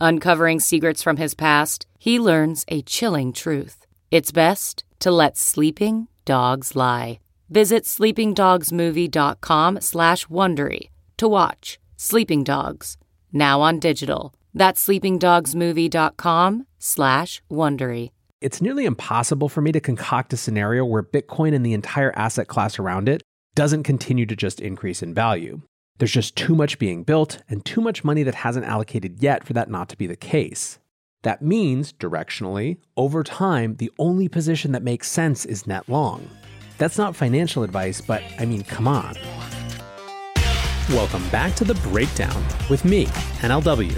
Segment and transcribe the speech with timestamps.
[0.00, 3.86] Uncovering secrets from his past, he learns a chilling truth.
[4.10, 7.20] It's best to let sleeping dogs lie.
[7.50, 12.96] Visit sleepingdogsmovie.com slash Wondery to watch Sleeping Dogs,
[13.30, 14.32] now on digital.
[14.54, 18.10] That's sleepingdogsmovie.com slash Wondery.
[18.40, 22.48] It's nearly impossible for me to concoct a scenario where Bitcoin and the entire asset
[22.48, 23.22] class around it
[23.54, 25.60] doesn't continue to just increase in value.
[26.00, 29.52] There's just too much being built and too much money that hasn't allocated yet for
[29.52, 30.78] that not to be the case.
[31.24, 36.26] That means, directionally, over time, the only position that makes sense is net long.
[36.78, 39.14] That's not financial advice, but I mean, come on.
[40.88, 43.04] Welcome back to The Breakdown with me,
[43.42, 43.92] NLW.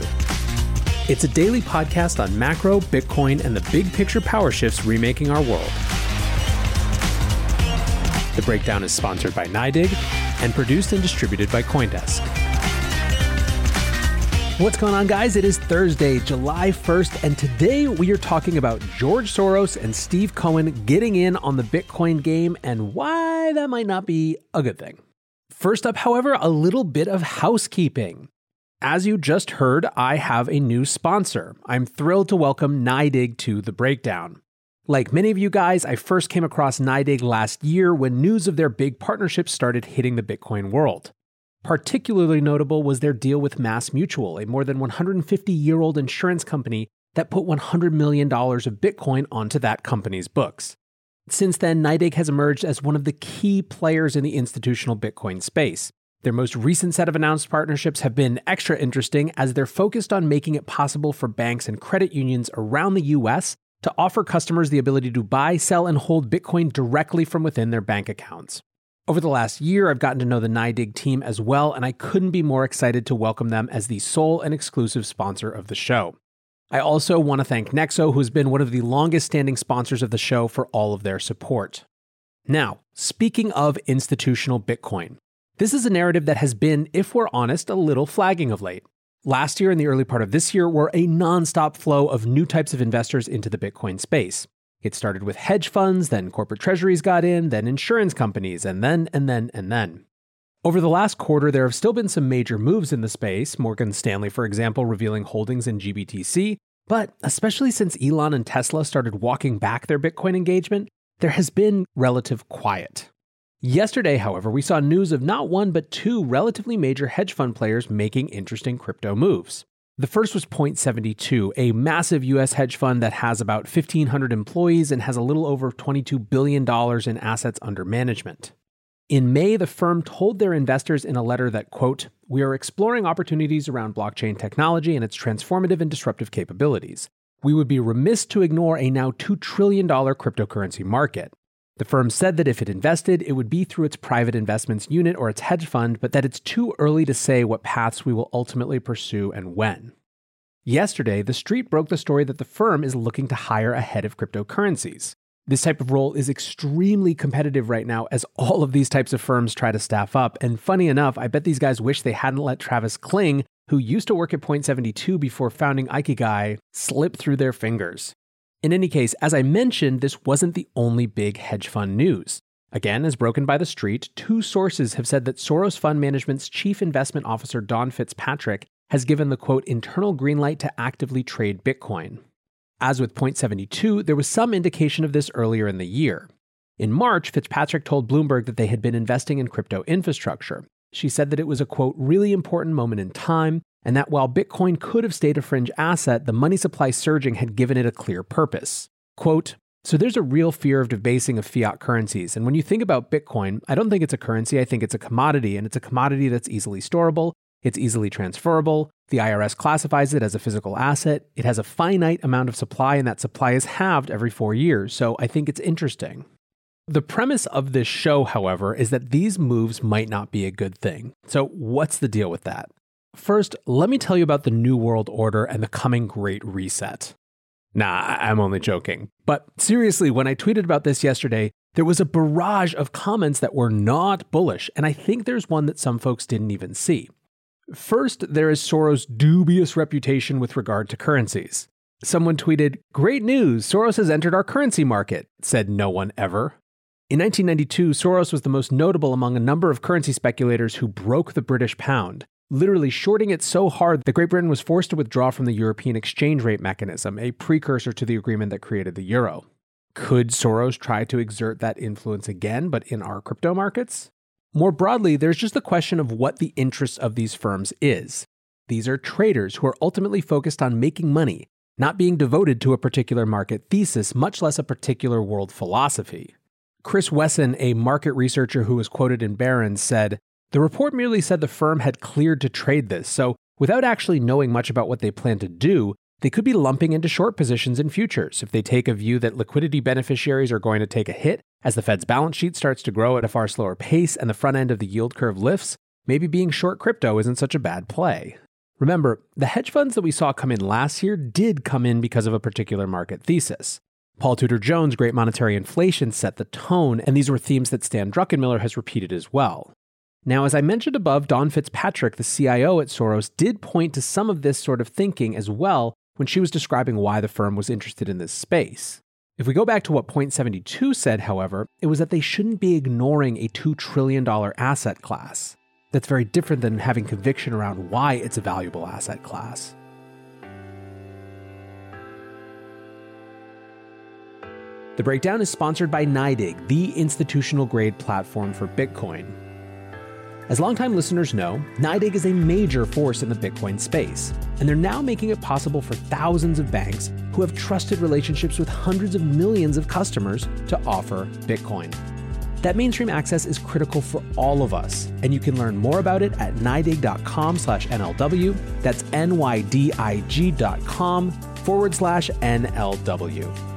[1.09, 5.43] It's a daily podcast on macro, Bitcoin, and the big picture power shifts remaking our
[5.43, 5.71] world.
[8.35, 12.21] The Breakdown is sponsored by NYDIG and produced and distributed by Coindesk.
[14.61, 15.35] What's going on, guys?
[15.35, 20.35] It is Thursday, July 1st, and today we are talking about George Soros and Steve
[20.35, 24.79] Cohen getting in on the Bitcoin game and why that might not be a good
[24.79, 24.99] thing.
[25.51, 28.29] First up, however, a little bit of housekeeping.
[28.81, 31.57] As you just heard, I have a new sponsor.
[31.67, 34.43] I'm thrilled to welcome NYDIG to the breakdown.
[34.89, 38.57] Like many of you guys, I first came across NYDIG last year when news of
[38.57, 41.13] their big partnership started hitting the Bitcoin world.
[41.63, 46.43] Particularly notable was their deal with Mass Mutual, a more than 150 year old insurance
[46.43, 50.75] company that put $100 million of Bitcoin onto that company's books.
[51.29, 55.41] Since then, NYDIG has emerged as one of the key players in the institutional Bitcoin
[55.41, 55.93] space.
[56.23, 60.29] Their most recent set of announced partnerships have been extra interesting as they're focused on
[60.29, 64.79] making it possible for banks and credit unions around the US to offer customers the
[64.79, 68.63] ability to buy, sell, and hold Bitcoin directly from within their bank accounts.
[69.09, 71.91] Over the last year, I've gotten to know the NYDIG team as well, and I
[71.91, 75.75] couldn't be more excited to welcome them as the sole and exclusive sponsor of the
[75.75, 76.17] show.
[76.71, 80.11] I also want to thank Nexo, who's been one of the longest standing sponsors of
[80.11, 81.85] the show, for all of their support.
[82.47, 85.17] Now, speaking of institutional Bitcoin,
[85.59, 88.85] this is a narrative that has been, if we're honest, a little flagging of late.
[89.25, 92.45] Last year and the early part of this year were a nonstop flow of new
[92.45, 94.49] types of investors into the Bitcoin space.
[94.83, 99.09] It started with hedge funds, then corporate treasuries got in, then insurance companies, and then,
[99.13, 100.07] and then, and then.
[100.65, 103.93] Over the last quarter, there have still been some major moves in the space, Morgan
[103.93, 106.57] Stanley, for example, revealing holdings in GBTC.
[106.89, 110.89] But especially since Elon and Tesla started walking back their Bitcoin engagement,
[111.21, 113.12] there has been relative quiet.
[113.65, 117.89] Yesterday, however, we saw news of not one but two relatively major hedge fund players
[117.89, 119.67] making interesting crypto moves.
[119.97, 125.03] The first was Point72, a massive US hedge fund that has about 1,500 employees and
[125.03, 126.65] has a little over $22 billion
[127.09, 128.51] in assets under management.
[129.09, 133.07] In May, the firm told their investors in a letter that, quote, we are exploring
[133.07, 137.09] opportunities around blockchain technology and its transformative and disruptive capabilities.
[137.45, 141.33] We would be remiss to ignore a now $2 trillion cryptocurrency market.
[141.79, 145.17] The firm said that if it invested, it would be through its private investments unit
[145.17, 148.29] or its hedge fund, but that it's too early to say what paths we will
[148.33, 149.93] ultimately pursue and when.
[150.65, 154.05] Yesterday, The Street broke the story that the firm is looking to hire a head
[154.05, 155.17] of cryptocurrencies.
[155.47, 159.21] This type of role is extremely competitive right now as all of these types of
[159.21, 160.39] firms try to staff up.
[160.41, 164.07] And funny enough, I bet these guys wish they hadn't let Travis Kling, who used
[164.07, 168.15] to work at Point72 before founding Ikigai, slip through their fingers.
[168.63, 172.41] In any case, as I mentioned, this wasn't the only big hedge fund news.
[172.71, 176.81] Again, as broken by the street, two sources have said that Soros Fund Management's chief
[176.81, 182.19] investment officer, Dawn Fitzpatrick, has given the quote internal green light to actively trade Bitcoin.
[182.81, 186.29] As with Point72, there was some indication of this earlier in the year.
[186.79, 190.65] In March, Fitzpatrick told Bloomberg that they had been investing in crypto infrastructure.
[190.93, 194.29] She said that it was a quote, really important moment in time, and that while
[194.29, 197.93] Bitcoin could have stayed a fringe asset, the money supply surging had given it a
[197.93, 198.89] clear purpose.
[199.17, 202.37] Quote, So there's a real fear of debasing of fiat currencies.
[202.37, 204.61] And when you think about Bitcoin, I don't think it's a currency.
[204.61, 207.33] I think it's a commodity, and it's a commodity that's easily storable,
[207.63, 208.91] it's easily transferable.
[209.09, 211.27] The IRS classifies it as a physical asset.
[211.37, 214.95] It has a finite amount of supply, and that supply is halved every four years.
[214.95, 216.25] So I think it's interesting.
[216.89, 220.77] The premise of this show, however, is that these moves might not be a good
[220.77, 221.13] thing.
[221.27, 222.71] So, what's the deal with that?
[223.15, 227.15] First, let me tell you about the New World Order and the coming Great Reset.
[227.75, 229.09] Nah, I'm only joking.
[229.27, 233.55] But seriously, when I tweeted about this yesterday, there was a barrage of comments that
[233.55, 237.09] were not bullish, and I think there's one that some folks didn't even see.
[237.75, 241.69] First, there is Soros' dubious reputation with regard to currencies.
[242.05, 246.55] Someone tweeted, Great news, Soros has entered our currency market, said no one ever.
[247.09, 251.33] In 1992, Soros was the most notable among a number of currency speculators who broke
[251.33, 255.31] the British pound, literally shorting it so hard that Great Britain was forced to withdraw
[255.31, 259.47] from the European exchange rate mechanism, a precursor to the agreement that created the euro.
[259.95, 264.11] Could Soros try to exert that influence again, but in our crypto markets?
[264.53, 268.27] More broadly, there's just the question of what the interest of these firms is.
[268.69, 271.47] These are traders who are ultimately focused on making money,
[271.79, 276.35] not being devoted to a particular market thesis, much less a particular world philosophy.
[276.83, 280.19] Chris Weston, a market researcher who was quoted in Barron's, said,
[280.53, 284.53] The report merely said the firm had cleared to trade this, so without actually knowing
[284.53, 287.89] much about what they plan to do, they could be lumping into short positions in
[287.89, 291.41] futures if they take a view that liquidity beneficiaries are going to take a hit
[291.65, 294.35] as the Fed's balance sheet starts to grow at a far slower pace and the
[294.35, 295.77] front end of the yield curve lifts.
[296.07, 298.37] Maybe being short crypto isn't such a bad play.
[298.79, 302.27] Remember, the hedge funds that we saw come in last year did come in because
[302.27, 303.81] of a particular market thesis.
[304.19, 308.11] Paul Tudor Jones' Great Monetary Inflation set the tone, and these were themes that Stan
[308.11, 309.73] Druckenmiller has repeated as well.
[310.25, 314.31] Now, as I mentioned above, Dawn Fitzpatrick, the CIO at Soros, did point to some
[314.31, 317.69] of this sort of thinking as well when she was describing why the firm was
[317.69, 319.01] interested in this space.
[319.37, 322.61] If we go back to what Point 72 said, however, it was that they shouldn't
[322.61, 325.57] be ignoring a $2 trillion asset class.
[325.91, 329.75] That's very different than having conviction around why it's a valuable asset class.
[334.97, 339.52] The breakdown is sponsored by NYDIG, the institutional grade platform for Bitcoin.
[340.53, 344.77] As longtime listeners know, NYDIG is a major force in the Bitcoin space, and they're
[344.77, 349.23] now making it possible for thousands of banks who have trusted relationships with hundreds of
[349.23, 351.91] millions of customers to offer Bitcoin.
[352.61, 356.21] That mainstream access is critical for all of us, and you can learn more about
[356.21, 358.55] it at nydig.com slash NLW.
[358.83, 363.72] That's N-Y-D-I-G dot com forward slash NLW.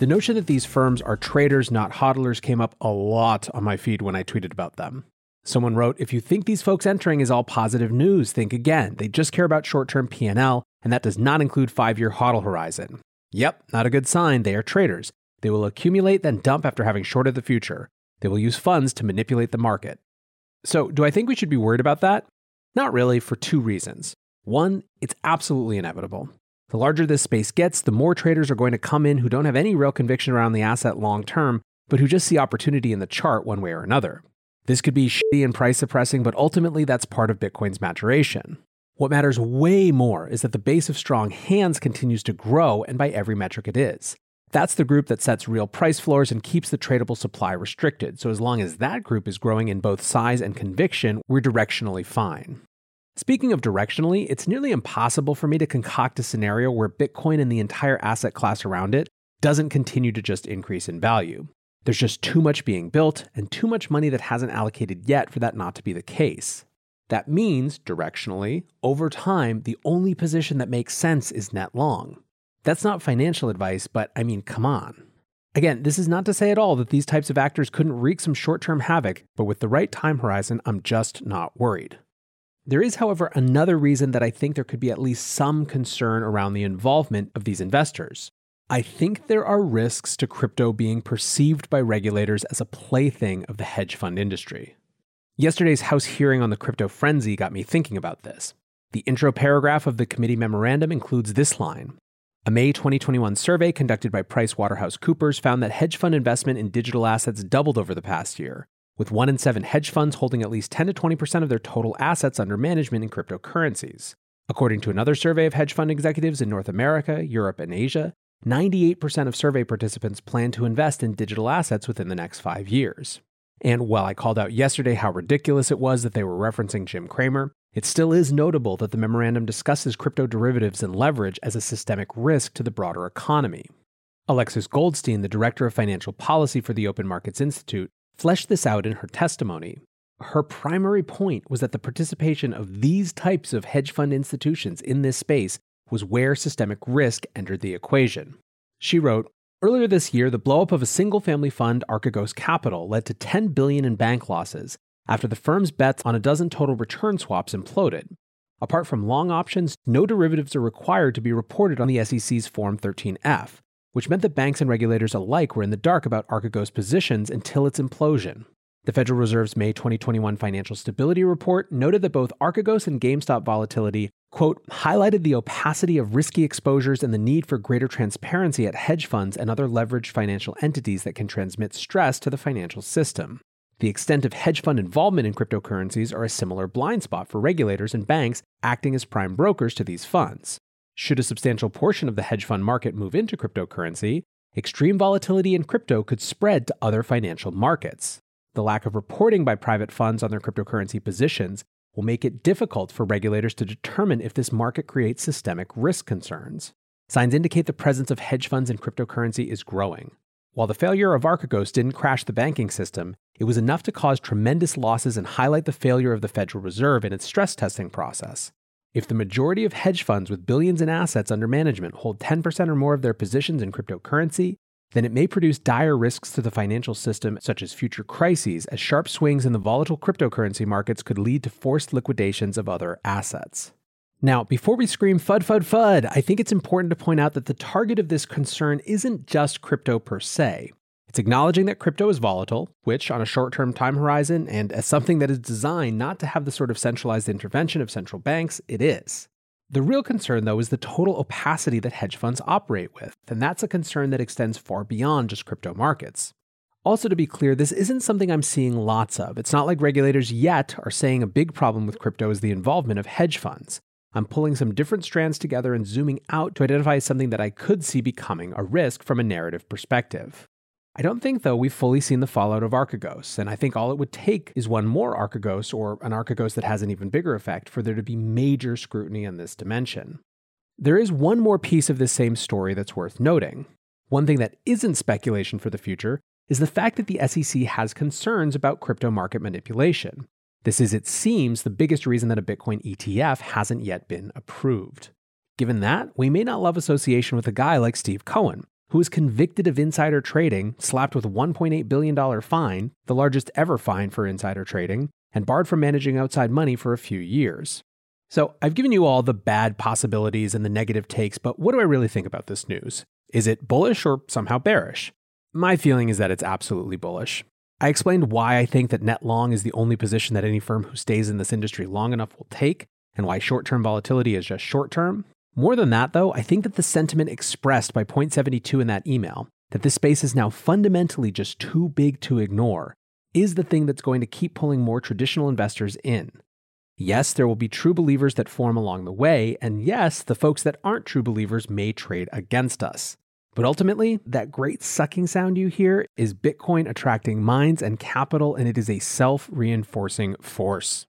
[0.00, 3.76] The notion that these firms are traders, not hodlers, came up a lot on my
[3.76, 5.04] feed when I tweeted about them.
[5.44, 8.94] Someone wrote, "If you think these folks entering is all positive news, think again.
[8.96, 13.00] They just care about short-term P&L, and that does not include 5-year hodl horizon."
[13.32, 14.42] Yep, not a good sign.
[14.42, 15.12] They are traders.
[15.42, 17.90] They will accumulate then dump after having shorted the future.
[18.20, 19.98] They will use funds to manipulate the market.
[20.64, 22.24] So, do I think we should be worried about that?
[22.74, 24.14] Not really, for two reasons.
[24.44, 26.30] One, it's absolutely inevitable.
[26.70, 29.44] The larger this space gets, the more traders are going to come in who don't
[29.44, 33.00] have any real conviction around the asset long term, but who just see opportunity in
[33.00, 34.22] the chart one way or another.
[34.66, 38.56] This could be shitty and price suppressing, but ultimately that's part of Bitcoin's maturation.
[38.94, 42.96] What matters way more is that the base of strong hands continues to grow, and
[42.96, 44.14] by every metric it is.
[44.52, 48.20] That's the group that sets real price floors and keeps the tradable supply restricted.
[48.20, 52.06] So, as long as that group is growing in both size and conviction, we're directionally
[52.06, 52.60] fine.
[53.16, 57.50] Speaking of directionally, it's nearly impossible for me to concoct a scenario where Bitcoin and
[57.50, 59.08] the entire asset class around it
[59.40, 61.48] doesn't continue to just increase in value.
[61.84, 65.38] There's just too much being built and too much money that hasn't allocated yet for
[65.40, 66.64] that not to be the case.
[67.08, 72.22] That means, directionally, over time, the only position that makes sense is net long.
[72.62, 75.02] That's not financial advice, but I mean, come on.
[75.54, 78.20] Again, this is not to say at all that these types of actors couldn't wreak
[78.20, 81.98] some short term havoc, but with the right time horizon, I'm just not worried.
[82.70, 86.22] There is, however, another reason that I think there could be at least some concern
[86.22, 88.30] around the involvement of these investors.
[88.68, 93.56] I think there are risks to crypto being perceived by regulators as a plaything of
[93.56, 94.76] the hedge fund industry.
[95.36, 98.54] Yesterday's House hearing on the crypto frenzy got me thinking about this.
[98.92, 101.98] The intro paragraph of the committee memorandum includes this line
[102.46, 107.42] A May 2021 survey conducted by PricewaterhouseCoopers found that hedge fund investment in digital assets
[107.42, 108.68] doubled over the past year,
[109.00, 111.96] with one in seven hedge funds holding at least 10 to 20% of their total
[111.98, 114.14] assets under management in cryptocurrencies.
[114.46, 118.12] According to another survey of hedge fund executives in North America, Europe, and Asia,
[118.44, 123.22] 98% of survey participants plan to invest in digital assets within the next five years.
[123.62, 127.08] And while I called out yesterday how ridiculous it was that they were referencing Jim
[127.08, 131.62] Cramer, It still is notable that the memorandum discusses crypto derivatives and leverage as a
[131.62, 133.64] systemic risk to the broader economy.
[134.28, 138.84] Alexis Goldstein, the director of financial policy for the Open Markets Institute, fleshed this out
[138.84, 139.78] in her testimony.
[140.20, 145.00] Her primary point was that the participation of these types of hedge fund institutions in
[145.00, 145.58] this space
[145.90, 148.36] was where systemic risk entered the equation.
[148.78, 153.06] She wrote, Earlier this year, the blowup of a single family fund, Archegos Capital, led
[153.06, 154.76] to 10 billion in bank losses
[155.08, 158.04] after the firm's bets on a dozen total return swaps imploded.
[158.60, 162.76] Apart from long options, no derivatives are required to be reported on the SEC's Form
[162.76, 163.60] 13F,
[163.92, 167.66] which meant that banks and regulators alike were in the dark about Archegos' positions until
[167.66, 168.44] its implosion.
[168.84, 174.08] The Federal Reserve's May 2021 Financial Stability Report noted that both Archegos and GameStop volatility,
[174.30, 179.04] quote, highlighted the opacity of risky exposures and the need for greater transparency at hedge
[179.04, 183.42] funds and other leveraged financial entities that can transmit stress to the financial system.
[183.80, 187.92] The extent of hedge fund involvement in cryptocurrencies are a similar blind spot for regulators
[187.92, 190.58] and banks acting as prime brokers to these funds.
[190.94, 194.22] Should a substantial portion of the hedge fund market move into cryptocurrency,
[194.56, 198.20] extreme volatility in crypto could spread to other financial markets.
[198.54, 202.92] The lack of reporting by private funds on their cryptocurrency positions will make it difficult
[202.92, 206.72] for regulators to determine if this market creates systemic risk concerns.
[207.08, 210.12] Signs indicate the presence of hedge funds in cryptocurrency is growing.
[210.52, 214.20] While the failure of Archegos didn't crash the banking system, it was enough to cause
[214.20, 218.52] tremendous losses and highlight the failure of the Federal Reserve in its stress testing process.
[218.92, 222.74] If the majority of hedge funds with billions in assets under management hold 10% or
[222.74, 224.56] more of their positions in cryptocurrency,
[224.92, 228.80] then it may produce dire risks to the financial system, such as future crises, as
[228.80, 233.72] sharp swings in the volatile cryptocurrency markets could lead to forced liquidations of other assets.
[234.20, 237.46] Now, before we scream FUD, FUD, FUD, I think it's important to point out that
[237.46, 240.72] the target of this concern isn't just crypto per se.
[241.10, 244.86] It's acknowledging that crypto is volatile, which, on a short term time horizon, and as
[244.86, 248.60] something that is designed not to have the sort of centralized intervention of central banks,
[248.68, 249.26] it is.
[249.68, 253.64] The real concern, though, is the total opacity that hedge funds operate with, and that's
[253.64, 256.32] a concern that extends far beyond just crypto markets.
[256.84, 259.36] Also, to be clear, this isn't something I'm seeing lots of.
[259.36, 263.00] It's not like regulators yet are saying a big problem with crypto is the involvement
[263.00, 263.80] of hedge funds.
[264.14, 267.84] I'm pulling some different strands together and zooming out to identify something that I could
[267.84, 270.46] see becoming a risk from a narrative perspective.
[270.96, 273.92] I don't think, though, we've fully seen the fallout of Archegos, and I think all
[273.92, 277.34] it would take is one more Archegos or an Archegos that has an even bigger
[277.34, 280.18] effect for there to be major scrutiny in this dimension.
[280.76, 283.66] There is one more piece of this same story that's worth noting.
[284.08, 287.94] One thing that isn't speculation for the future is the fact that the SEC has
[287.94, 290.26] concerns about crypto market manipulation.
[290.64, 295.10] This is, it seems, the biggest reason that a Bitcoin ETF hasn't yet been approved.
[295.56, 299.08] Given that, we may not love association with a guy like Steve Cohen, who was
[299.08, 304.64] convicted of insider trading, slapped with $1.8 billion fine, the largest ever fine for insider
[304.64, 307.82] trading, and barred from managing outside money for a few years.
[308.30, 311.80] So, I've given you all the bad possibilities and the negative takes, but what do
[311.80, 313.04] I really think about this news?
[313.32, 315.12] Is it bullish or somehow bearish?
[315.52, 317.44] My feeling is that it's absolutely bullish.
[317.80, 320.84] I explained why I think that net long is the only position that any firm
[320.84, 324.46] who stays in this industry long enough will take, and why short term volatility is
[324.46, 325.24] just short term.
[325.56, 329.06] More than that, though, I think that the sentiment expressed by Point 72 in that
[329.06, 332.94] email, that this space is now fundamentally just too big to ignore,
[333.34, 336.30] is the thing that's going to keep pulling more traditional investors in.
[336.96, 340.62] Yes, there will be true believers that form along the way, and yes, the folks
[340.62, 343.16] that aren't true believers may trade against us.
[343.54, 348.68] But ultimately, that great sucking sound you hear is Bitcoin attracting minds and capital, and
[348.68, 351.06] it is a self reinforcing force.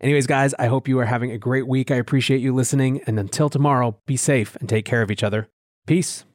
[0.00, 1.90] Anyways, guys, I hope you are having a great week.
[1.90, 3.00] I appreciate you listening.
[3.06, 5.48] And until tomorrow, be safe and take care of each other.
[5.86, 6.25] Peace.